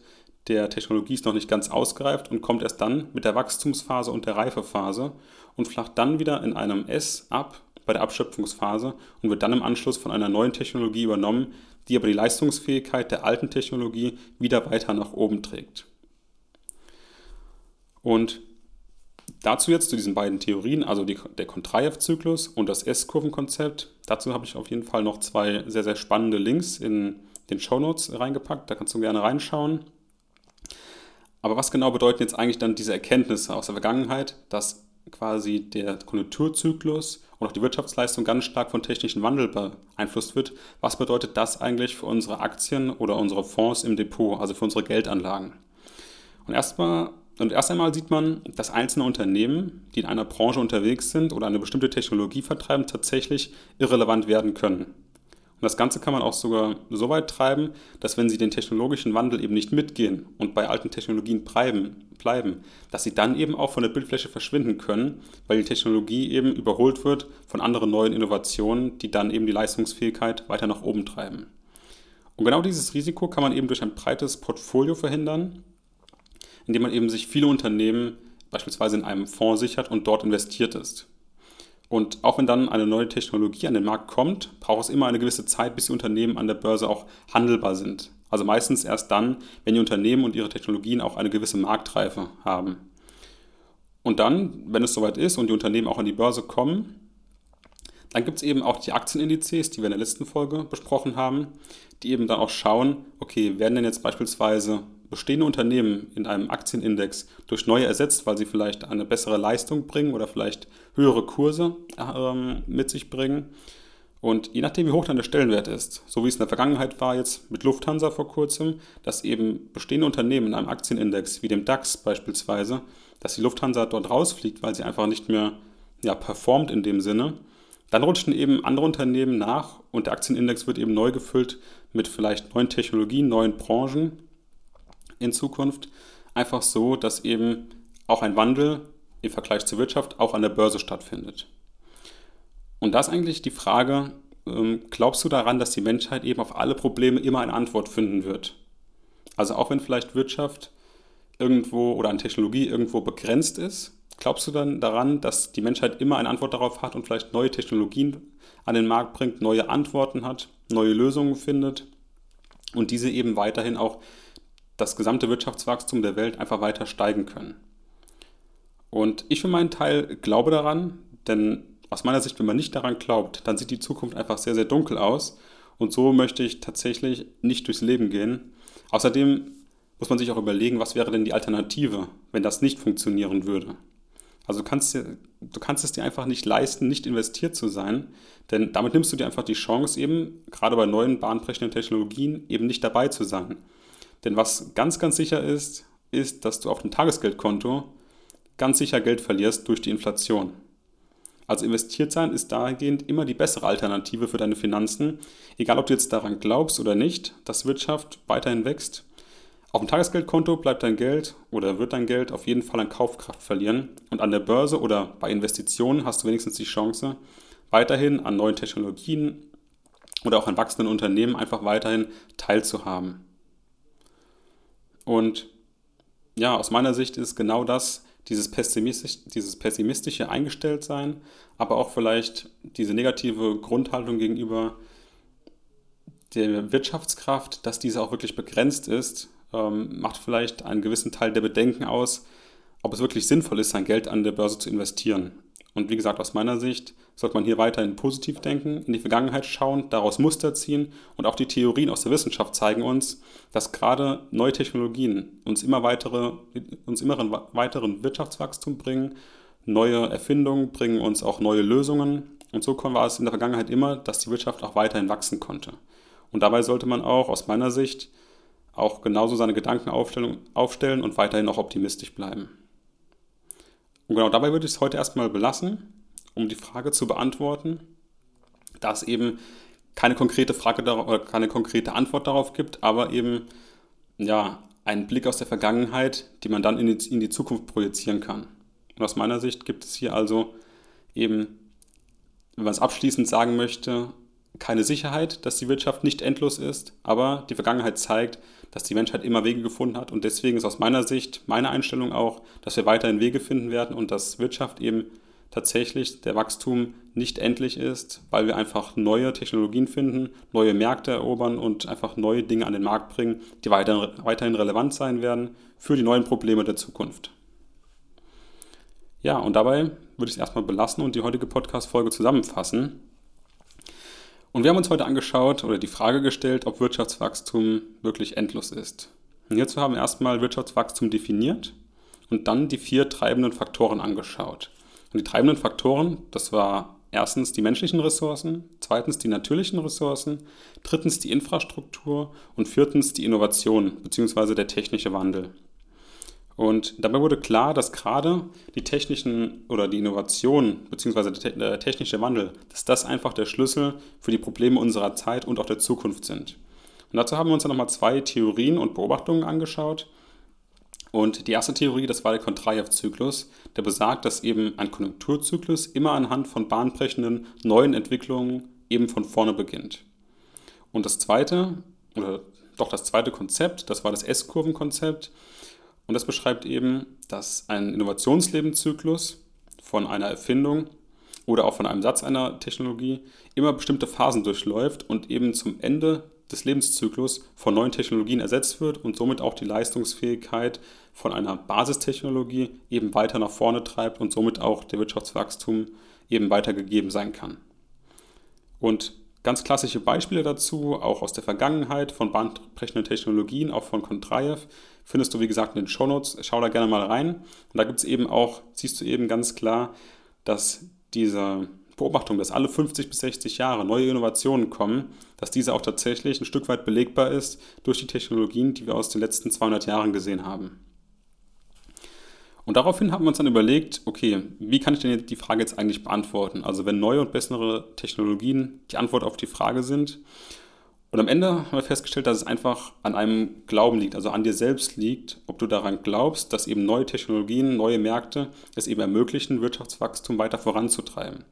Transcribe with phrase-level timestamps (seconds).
[0.47, 4.25] der Technologie ist noch nicht ganz ausgereift und kommt erst dann mit der Wachstumsphase und
[4.25, 5.13] der Reifephase
[5.55, 9.63] und flacht dann wieder in einem S ab bei der Abschöpfungsphase und wird dann im
[9.63, 11.53] Anschluss von einer neuen Technologie übernommen,
[11.87, 15.85] die aber die Leistungsfähigkeit der alten Technologie wieder weiter nach oben trägt.
[18.01, 18.41] Und
[19.41, 23.91] dazu jetzt zu diesen beiden Theorien, also die, der Kontrajew-Zyklus und das S-Kurvenkonzept.
[24.05, 27.79] Dazu habe ich auf jeden Fall noch zwei sehr, sehr spannende Links in den Show
[27.79, 28.69] Notes reingepackt.
[28.69, 29.81] Da kannst du gerne reinschauen.
[31.41, 35.97] Aber was genau bedeuten jetzt eigentlich dann diese Erkenntnisse aus der Vergangenheit, dass quasi der
[35.97, 40.53] Konjunkturzyklus auch die Wirtschaftsleistung ganz stark von technischen Wandel beeinflusst wird.
[40.81, 44.83] Was bedeutet das eigentlich für unsere Aktien oder unsere Fonds im Depot, also für unsere
[44.83, 45.53] Geldanlagen?
[46.47, 47.09] Und erstmal
[47.39, 51.47] und erst einmal sieht man, dass einzelne Unternehmen, die in einer Branche unterwegs sind oder
[51.47, 54.93] eine bestimmte Technologie vertreiben, tatsächlich irrelevant werden können.
[55.63, 57.69] Und das Ganze kann man auch sogar so weit treiben,
[58.01, 62.65] dass wenn sie den technologischen Wandel eben nicht mitgehen und bei alten Technologien bleiben, bleiben,
[62.91, 67.05] dass sie dann eben auch von der Bildfläche verschwinden können, weil die Technologie eben überholt
[67.05, 71.45] wird von anderen neuen Innovationen, die dann eben die Leistungsfähigkeit weiter nach oben treiben.
[72.35, 75.63] Und genau dieses Risiko kann man eben durch ein breites Portfolio verhindern,
[76.67, 78.17] indem man eben sich viele Unternehmen
[78.51, 81.07] beispielsweise in einem Fonds sichert und dort investiert ist.
[81.93, 85.19] Und auch wenn dann eine neue Technologie an den Markt kommt, braucht es immer eine
[85.19, 88.09] gewisse Zeit, bis die Unternehmen an der Börse auch handelbar sind.
[88.31, 92.77] Also meistens erst dann, wenn die Unternehmen und ihre Technologien auch eine gewisse Marktreife haben.
[94.01, 96.95] Und dann, wenn es soweit ist und die Unternehmen auch an die Börse kommen,
[98.09, 101.49] dann gibt es eben auch die Aktienindizes, die wir in der letzten Folge besprochen haben,
[102.01, 104.81] die eben dann auch schauen, okay, werden denn jetzt beispielsweise
[105.11, 110.15] bestehende Unternehmen in einem Aktienindex durch neue ersetzt, weil sie vielleicht eine bessere Leistung bringen
[110.15, 113.49] oder vielleicht höhere Kurse ähm, mit sich bringen.
[114.21, 117.01] Und je nachdem, wie hoch dann der Stellenwert ist, so wie es in der Vergangenheit
[117.01, 121.65] war jetzt mit Lufthansa vor kurzem, dass eben bestehende Unternehmen in einem Aktienindex wie dem
[121.65, 122.81] DAX beispielsweise,
[123.19, 125.53] dass die Lufthansa dort rausfliegt, weil sie einfach nicht mehr
[126.03, 127.33] ja, performt in dem Sinne,
[127.89, 131.59] dann rutschen eben andere Unternehmen nach und der Aktienindex wird eben neu gefüllt
[131.91, 134.13] mit vielleicht neuen Technologien, neuen Branchen
[135.19, 135.89] in Zukunft.
[136.33, 137.67] Einfach so, dass eben
[138.07, 138.81] auch ein Wandel
[139.23, 141.47] im Vergleich zur Wirtschaft auch an der Börse stattfindet.
[142.79, 144.11] Und da ist eigentlich die Frage,
[144.45, 148.25] ähm, glaubst du daran, dass die Menschheit eben auf alle Probleme immer eine Antwort finden
[148.25, 148.55] wird?
[149.37, 150.71] Also auch wenn vielleicht Wirtschaft
[151.39, 156.17] irgendwo oder an Technologie irgendwo begrenzt ist, glaubst du dann daran, dass die Menschheit immer
[156.17, 158.33] eine Antwort darauf hat und vielleicht neue Technologien
[158.65, 161.87] an den Markt bringt, neue Antworten hat, neue Lösungen findet
[162.75, 163.99] und diese eben weiterhin auch
[164.75, 167.55] das gesamte Wirtschaftswachstum der Welt einfach weiter steigen können?
[168.93, 172.99] Und ich für meinen Teil glaube daran, denn aus meiner Sicht, wenn man nicht daran
[172.99, 175.39] glaubt, dann sieht die Zukunft einfach sehr, sehr dunkel aus.
[175.79, 178.53] Und so möchte ich tatsächlich nicht durchs Leben gehen.
[178.91, 179.51] Außerdem
[179.97, 183.77] muss man sich auch überlegen, was wäre denn die Alternative, wenn das nicht funktionieren würde.
[184.45, 188.09] Also du kannst, du kannst es dir einfach nicht leisten, nicht investiert zu sein,
[188.51, 192.67] denn damit nimmst du dir einfach die Chance, eben gerade bei neuen bahnbrechenden Technologien eben
[192.67, 193.57] nicht dabei zu sein.
[194.23, 197.85] Denn was ganz, ganz sicher ist, ist, dass du auf dem Tagesgeldkonto
[198.57, 200.53] ganz sicher Geld verlierst durch die Inflation.
[201.47, 205.19] Also investiert sein ist dahingehend immer die bessere Alternative für deine Finanzen,
[205.57, 209.03] egal ob du jetzt daran glaubst oder nicht, dass Wirtschaft weiterhin wächst
[209.75, 213.41] auf dem Tagesgeldkonto bleibt dein Geld oder wird dein Geld auf jeden Fall an Kaufkraft
[213.41, 213.89] verlieren.
[214.11, 217.15] Und an der Börse oder bei Investitionen hast du wenigstens die Chance,
[217.71, 219.47] weiterhin an neuen Technologien
[220.25, 222.05] oder auch an wachsenden Unternehmen einfach weiterhin
[222.37, 223.25] teilzuhaben.
[225.05, 225.47] Und
[226.35, 231.21] ja, aus meiner Sicht ist genau das, dieses, pessimistisch, dieses pessimistische Eingestelltsein,
[231.57, 234.77] aber auch vielleicht diese negative Grundhaltung gegenüber
[236.35, 241.41] der Wirtschaftskraft, dass diese auch wirklich begrenzt ist ähm, macht vielleicht einen gewissen Teil der
[241.41, 242.25] Bedenken aus,
[242.81, 245.31] ob es wirklich sinnvoll ist, sein Geld an der Börse zu investieren.
[245.75, 249.45] Und wie gesagt, aus meiner Sicht sollte man hier weiterhin positiv denken, in die Vergangenheit
[249.45, 254.27] schauen, daraus Muster ziehen und auch die Theorien aus der Wissenschaft zeigen uns, dass gerade
[254.29, 256.33] neue Technologien uns immer weitere,
[256.85, 259.15] uns immer weiteren Wirtschaftswachstum bringen,
[259.65, 263.95] neue Erfindungen bringen uns auch neue Lösungen und so war es in der Vergangenheit immer,
[263.95, 265.73] dass die Wirtschaft auch weiterhin wachsen konnte.
[266.31, 268.09] Und dabei sollte man auch aus meiner Sicht
[268.73, 272.49] auch genauso seine Gedanken aufstellen und weiterhin auch optimistisch bleiben.
[274.13, 275.91] Und genau dabei würde ich es heute erstmal belassen,
[276.35, 277.79] um die Frage zu beantworten,
[278.79, 279.39] da es eben
[279.95, 283.47] keine konkrete Frage oder keine konkrete Antwort darauf gibt, aber eben
[284.19, 288.19] ja, einen Blick aus der Vergangenheit, die man dann in die, in die Zukunft projizieren
[288.19, 288.45] kann.
[288.95, 290.53] Und aus meiner Sicht gibt es hier also
[291.15, 291.71] eben,
[292.55, 294.13] wenn man es abschließend sagen möchte,
[294.59, 298.39] keine Sicherheit, dass die Wirtschaft nicht endlos ist, aber die Vergangenheit zeigt,
[298.71, 302.11] dass die Menschheit immer Wege gefunden hat und deswegen ist aus meiner Sicht meine Einstellung
[302.11, 305.05] auch, dass wir weiterhin Wege finden werden und dass Wirtschaft eben
[305.51, 311.59] tatsächlich der Wachstum nicht endlich ist, weil wir einfach neue Technologien finden, neue Märkte erobern
[311.59, 316.01] und einfach neue Dinge an den Markt bringen, die weiterhin relevant sein werden für die
[316.01, 317.29] neuen Probleme der Zukunft.
[319.21, 322.99] Ja, und dabei würde ich es erstmal belassen und die heutige Podcast-Folge zusammenfassen.
[324.53, 329.09] Und wir haben uns heute angeschaut oder die Frage gestellt, ob Wirtschaftswachstum wirklich endlos ist.
[329.49, 331.73] Und hierzu haben wir erstmal Wirtschaftswachstum definiert
[332.29, 334.69] und dann die vier treibenden Faktoren angeschaut.
[335.11, 340.43] Und die treibenden Faktoren, das war erstens die menschlichen Ressourcen, zweitens die natürlichen Ressourcen,
[340.83, 344.53] drittens die Infrastruktur und viertens die Innovation bzw.
[344.53, 345.49] der technische Wandel.
[346.55, 348.43] Und dabei wurde klar, dass gerade
[348.75, 351.49] die technischen oder die Innovation bzw.
[351.51, 355.65] der technische Wandel, dass das einfach der Schlüssel für die Probleme unserer Zeit und auch
[355.65, 356.57] der Zukunft sind.
[357.11, 360.07] Und dazu haben wir uns dann nochmal zwei Theorien und Beobachtungen angeschaut.
[361.11, 366.13] Und die erste Theorie, das war der Kontrajew-Zyklus, der besagt, dass eben ein Konjunkturzyklus immer
[366.13, 370.03] anhand von bahnbrechenden neuen Entwicklungen eben von vorne beginnt.
[370.91, 371.83] Und das zweite,
[372.15, 372.41] oder
[372.77, 375.31] doch das zweite Konzept, das war das S-Kurven-Konzept.
[376.07, 379.43] Und das beschreibt eben, dass ein Innovationslebenszyklus
[379.81, 380.87] von einer Erfindung
[381.45, 383.21] oder auch von einem Satz einer Technologie
[383.55, 389.03] immer bestimmte Phasen durchläuft und eben zum Ende des Lebenszyklus von neuen Technologien ersetzt wird
[389.03, 390.79] und somit auch die Leistungsfähigkeit
[391.11, 395.87] von einer Basistechnologie eben weiter nach vorne treibt und somit auch der Wirtschaftswachstum
[396.29, 397.57] eben weiter gegeben sein kann.
[398.79, 399.13] Und
[399.43, 404.57] ganz klassische Beispiele dazu, auch aus der Vergangenheit von bahnbrechenden Technologien, auch von Kontrajew,
[405.03, 406.37] findest du, wie gesagt, in den Shownotes.
[406.41, 407.35] Schau da gerne mal rein.
[407.35, 409.93] Und da gibt es eben auch, siehst du eben ganz klar,
[410.45, 415.81] dass diese Beobachtung, dass alle 50 bis 60 Jahre neue Innovationen kommen, dass diese auch
[415.81, 419.85] tatsächlich ein Stück weit belegbar ist durch die Technologien, die wir aus den letzten 200
[419.85, 420.79] Jahren gesehen haben.
[422.65, 425.77] Und daraufhin haben wir uns dann überlegt, okay, wie kann ich denn die Frage jetzt
[425.77, 426.63] eigentlich beantworten?
[426.63, 430.19] Also wenn neue und bessere Technologien die Antwort auf die Frage sind
[431.11, 434.43] und am Ende haben wir festgestellt, dass es einfach an einem Glauben liegt, also an
[434.43, 439.01] dir selbst liegt, ob du daran glaubst, dass eben neue Technologien, neue Märkte es eben
[439.01, 441.43] ermöglichen, Wirtschaftswachstum weiter voranzutreiben.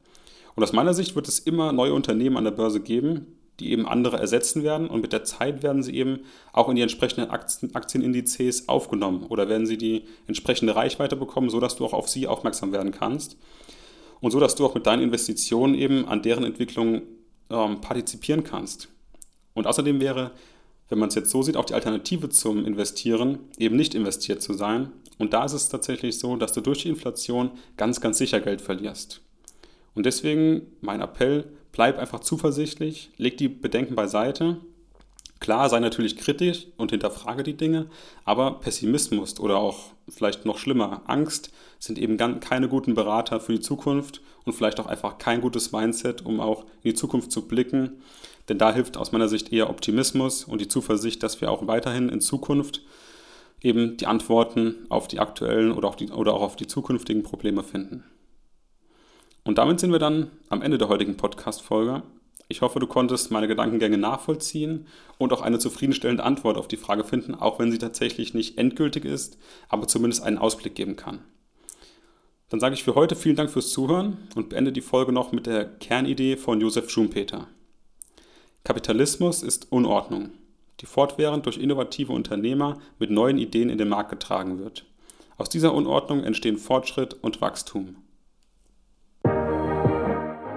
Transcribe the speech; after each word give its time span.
Und 0.54 0.62
aus 0.64 0.72
meiner 0.72 0.94
Sicht 0.94 1.14
wird 1.14 1.28
es 1.28 1.38
immer 1.38 1.72
neue 1.72 1.94
Unternehmen 1.94 2.36
an 2.36 2.44
der 2.44 2.50
Börse 2.50 2.80
geben, 2.80 3.38
die 3.60 3.70
eben 3.70 3.86
andere 3.86 4.18
ersetzen 4.18 4.62
werden 4.62 4.88
und 4.88 5.00
mit 5.00 5.12
der 5.12 5.24
Zeit 5.24 5.62
werden 5.62 5.82
sie 5.82 5.94
eben 5.94 6.20
auch 6.52 6.68
in 6.68 6.76
die 6.76 6.82
entsprechenden 6.82 7.30
Aktien, 7.30 7.74
Aktienindizes 7.74 8.68
aufgenommen 8.68 9.26
oder 9.28 9.48
werden 9.48 9.66
sie 9.66 9.76
die 9.76 10.04
entsprechende 10.26 10.74
Reichweite 10.74 11.16
bekommen, 11.16 11.50
sodass 11.50 11.76
du 11.76 11.84
auch 11.84 11.92
auf 11.92 12.08
sie 12.08 12.26
aufmerksam 12.26 12.72
werden 12.72 12.92
kannst 12.92 13.36
und 14.22 14.30
so, 14.30 14.40
dass 14.40 14.54
du 14.54 14.64
auch 14.64 14.74
mit 14.74 14.86
deinen 14.86 15.02
Investitionen 15.02 15.74
eben 15.74 16.06
an 16.06 16.22
deren 16.22 16.44
Entwicklung 16.44 17.02
ähm, 17.50 17.80
partizipieren 17.80 18.44
kannst. 18.44 18.88
Und 19.52 19.66
außerdem 19.66 20.00
wäre, 20.00 20.30
wenn 20.88 20.98
man 20.98 21.08
es 21.08 21.16
jetzt 21.16 21.30
so 21.30 21.42
sieht, 21.42 21.56
auch 21.56 21.64
die 21.64 21.74
Alternative 21.74 22.28
zum 22.28 22.64
Investieren 22.64 23.40
eben 23.58 23.76
nicht 23.76 23.94
investiert 23.94 24.40
zu 24.40 24.54
sein. 24.54 24.92
Und 25.18 25.32
da 25.32 25.44
ist 25.44 25.54
es 25.54 25.68
tatsächlich 25.68 26.18
so, 26.18 26.36
dass 26.36 26.52
du 26.52 26.60
durch 26.60 26.82
die 26.82 26.88
Inflation 26.88 27.50
ganz, 27.76 28.00
ganz 28.00 28.16
sicher 28.16 28.40
Geld 28.40 28.60
verlierst. 28.60 29.20
Und 29.94 30.06
deswegen 30.06 30.68
mein 30.80 31.00
Appell, 31.00 31.44
bleib 31.72 31.98
einfach 31.98 32.20
zuversichtlich, 32.20 33.10
leg 33.16 33.36
die 33.38 33.48
Bedenken 33.48 33.94
beiseite. 33.94 34.58
Klar, 35.40 35.68
sei 35.68 35.80
natürlich 35.80 36.16
kritisch 36.16 36.68
und 36.76 36.92
hinterfrage 36.92 37.42
die 37.42 37.56
Dinge, 37.56 37.86
aber 38.24 38.60
Pessimismus 38.60 39.40
oder 39.40 39.56
auch 39.56 39.90
vielleicht 40.08 40.44
noch 40.44 40.58
schlimmer, 40.58 41.02
Angst 41.06 41.50
sind 41.80 41.98
eben 41.98 42.16
keine 42.16 42.68
guten 42.68 42.94
Berater 42.94 43.40
für 43.40 43.52
die 43.52 43.60
Zukunft 43.60 44.20
und 44.44 44.52
vielleicht 44.52 44.78
auch 44.78 44.86
einfach 44.86 45.18
kein 45.18 45.40
gutes 45.40 45.72
Mindset, 45.72 46.24
um 46.24 46.38
auch 46.38 46.62
in 46.82 46.92
die 46.92 46.94
Zukunft 46.94 47.32
zu 47.32 47.48
blicken. 47.48 48.02
Denn 48.48 48.58
da 48.58 48.72
hilft 48.72 48.96
aus 48.96 49.10
meiner 49.12 49.28
Sicht 49.28 49.52
eher 49.52 49.70
Optimismus 49.70 50.44
und 50.44 50.60
die 50.60 50.68
Zuversicht, 50.68 51.22
dass 51.22 51.40
wir 51.40 51.50
auch 51.50 51.66
weiterhin 51.66 52.08
in 52.08 52.20
Zukunft 52.20 52.82
eben 53.60 53.96
die 53.96 54.06
Antworten 54.06 54.86
auf 54.88 55.08
die 55.08 55.20
aktuellen 55.20 55.72
oder 55.72 55.88
auch, 55.88 55.94
die, 55.94 56.10
oder 56.10 56.34
auch 56.34 56.42
auf 56.42 56.56
die 56.56 56.66
zukünftigen 56.66 57.22
Probleme 57.22 57.62
finden. 57.62 58.04
Und 59.44 59.58
damit 59.58 59.80
sind 59.80 59.90
wir 59.90 59.98
dann 59.98 60.30
am 60.48 60.62
Ende 60.62 60.78
der 60.78 60.88
heutigen 60.88 61.16
Podcast-Folge. 61.16 62.02
Ich 62.48 62.60
hoffe, 62.60 62.78
du 62.78 62.86
konntest 62.86 63.30
meine 63.30 63.48
Gedankengänge 63.48 63.98
nachvollziehen 63.98 64.86
und 65.18 65.32
auch 65.32 65.40
eine 65.40 65.58
zufriedenstellende 65.58 66.22
Antwort 66.22 66.56
auf 66.56 66.68
die 66.68 66.76
Frage 66.76 67.02
finden, 67.02 67.34
auch 67.34 67.58
wenn 67.58 67.72
sie 67.72 67.78
tatsächlich 67.78 68.34
nicht 68.34 68.58
endgültig 68.58 69.04
ist, 69.04 69.38
aber 69.68 69.88
zumindest 69.88 70.22
einen 70.22 70.38
Ausblick 70.38 70.74
geben 70.74 70.94
kann. 70.94 71.20
Dann 72.50 72.60
sage 72.60 72.74
ich 72.74 72.84
für 72.84 72.94
heute 72.94 73.16
vielen 73.16 73.36
Dank 73.36 73.50
fürs 73.50 73.70
Zuhören 73.70 74.18
und 74.36 74.50
beende 74.50 74.72
die 74.72 74.82
Folge 74.82 75.10
noch 75.10 75.32
mit 75.32 75.46
der 75.46 75.64
Kernidee 75.64 76.36
von 76.36 76.60
Josef 76.60 76.90
Schumpeter. 76.90 77.48
Kapitalismus 78.64 79.42
ist 79.42 79.72
Unordnung, 79.72 80.30
die 80.80 80.86
fortwährend 80.86 81.46
durch 81.46 81.56
innovative 81.56 82.12
Unternehmer 82.12 82.78
mit 82.98 83.10
neuen 83.10 83.38
Ideen 83.38 83.70
in 83.70 83.78
den 83.78 83.88
Markt 83.88 84.10
getragen 84.10 84.58
wird. 84.58 84.84
Aus 85.38 85.48
dieser 85.48 85.72
Unordnung 85.72 86.22
entstehen 86.22 86.58
Fortschritt 86.58 87.14
und 87.22 87.40
Wachstum. 87.40 87.96